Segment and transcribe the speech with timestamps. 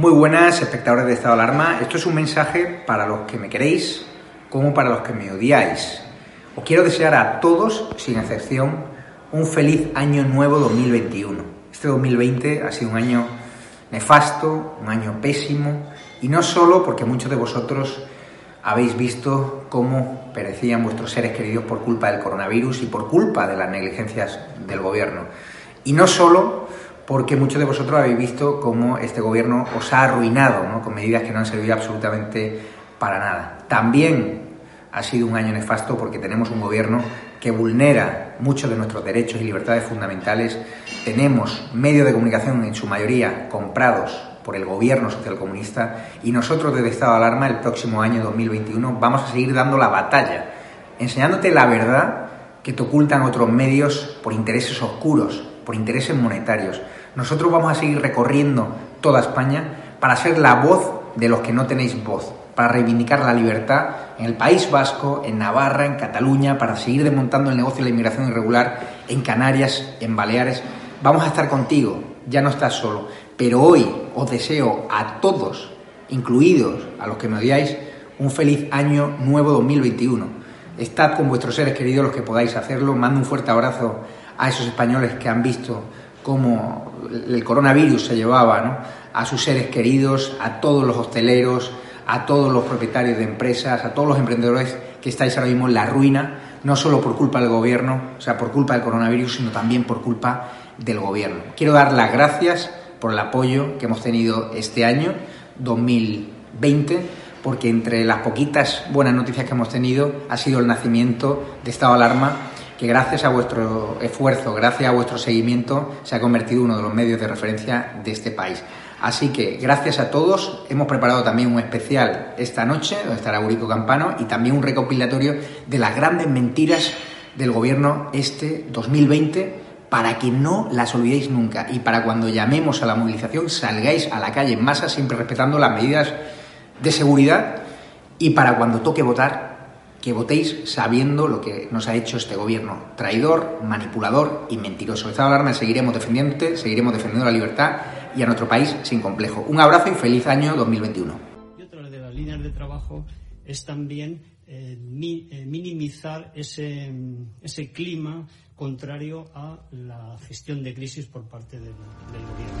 [0.00, 1.78] Muy buenas, espectadores de Estado de Alarma.
[1.82, 4.06] Esto es un mensaje para los que me queréis
[4.48, 6.00] como para los que me odiáis.
[6.56, 8.76] Os quiero desear a todos, sin excepción,
[9.30, 11.44] un feliz año nuevo 2021.
[11.70, 13.26] Este 2020 ha sido un año
[13.90, 15.92] nefasto, un año pésimo,
[16.22, 18.02] y no solo porque muchos de vosotros
[18.62, 23.54] habéis visto cómo perecían vuestros seres queridos por culpa del coronavirus y por culpa de
[23.58, 25.24] las negligencias del gobierno.
[25.84, 26.68] Y no solo
[27.10, 30.80] porque muchos de vosotros habéis visto cómo este gobierno os ha arruinado ¿no?
[30.80, 32.60] con medidas que no han servido absolutamente
[33.00, 33.58] para nada.
[33.66, 34.42] También
[34.92, 37.02] ha sido un año nefasto porque tenemos un gobierno
[37.40, 40.56] que vulnera muchos de nuestros derechos y libertades fundamentales.
[41.04, 44.12] Tenemos medios de comunicación en su mayoría comprados
[44.44, 49.24] por el gobierno socialcomunista y nosotros desde Estado de Alarma el próximo año 2021 vamos
[49.24, 50.52] a seguir dando la batalla,
[51.00, 52.26] enseñándote la verdad
[52.62, 56.80] que te ocultan otros medios por intereses oscuros, por intereses monetarios.
[57.16, 58.68] Nosotros vamos a seguir recorriendo
[59.00, 63.34] toda España para ser la voz de los que no tenéis voz, para reivindicar la
[63.34, 63.88] libertad
[64.18, 67.90] en el País Vasco, en Navarra, en Cataluña, para seguir desmontando el negocio de la
[67.90, 70.62] inmigración irregular en Canarias, en Baleares.
[71.02, 75.72] Vamos a estar contigo, ya no estás solo, pero hoy os deseo a todos,
[76.10, 77.76] incluidos a los que me odiáis,
[78.18, 80.26] un feliz año nuevo 2021.
[80.78, 82.94] Estad con vuestros seres queridos los que podáis hacerlo.
[82.94, 84.00] Mando un fuerte abrazo
[84.38, 85.82] a esos españoles que han visto
[86.22, 91.72] cómo el coronavirus se llevaba a sus seres queridos, a todos los hosteleros,
[92.06, 95.74] a todos los propietarios de empresas, a todos los emprendedores que estáis ahora mismo en
[95.74, 99.50] la ruina, no solo por culpa del gobierno, o sea, por culpa del coronavirus, sino
[99.50, 101.40] también por culpa del gobierno.
[101.56, 105.14] Quiero dar las gracias por el apoyo que hemos tenido este año
[105.58, 107.00] 2020,
[107.42, 111.96] porque entre las poquitas buenas noticias que hemos tenido ha sido el nacimiento de estado
[111.96, 112.32] de alarma
[112.80, 116.82] que gracias a vuestro esfuerzo, gracias a vuestro seguimiento, se ha convertido en uno de
[116.82, 118.62] los medios de referencia de este país.
[119.02, 120.64] Así que gracias a todos.
[120.70, 125.34] Hemos preparado también un especial esta noche, donde estará Urico Campano, y también un recopilatorio
[125.66, 126.94] de las grandes mentiras
[127.36, 129.60] del gobierno este 2020
[129.90, 134.20] para que no las olvidéis nunca y para cuando llamemos a la movilización salgáis a
[134.20, 136.12] la calle en masa siempre respetando las medidas
[136.82, 137.56] de seguridad
[138.18, 139.49] y para cuando toque votar
[140.00, 145.10] que votéis sabiendo lo que nos ha hecho este gobierno traidor, manipulador y mentiroso.
[145.10, 147.80] Estado de alarma seguiremos defendiéndote, seguiremos defendiendo la libertad
[148.16, 149.44] y a nuestro país sin complejo.
[149.48, 151.18] Un abrazo y feliz año 2021.
[151.58, 153.04] Y otra de las líneas de trabajo
[153.44, 156.92] es también eh, eh, minimizar ese,
[157.42, 158.26] ese clima
[158.56, 162.60] contrario a la gestión de crisis por parte del gobierno.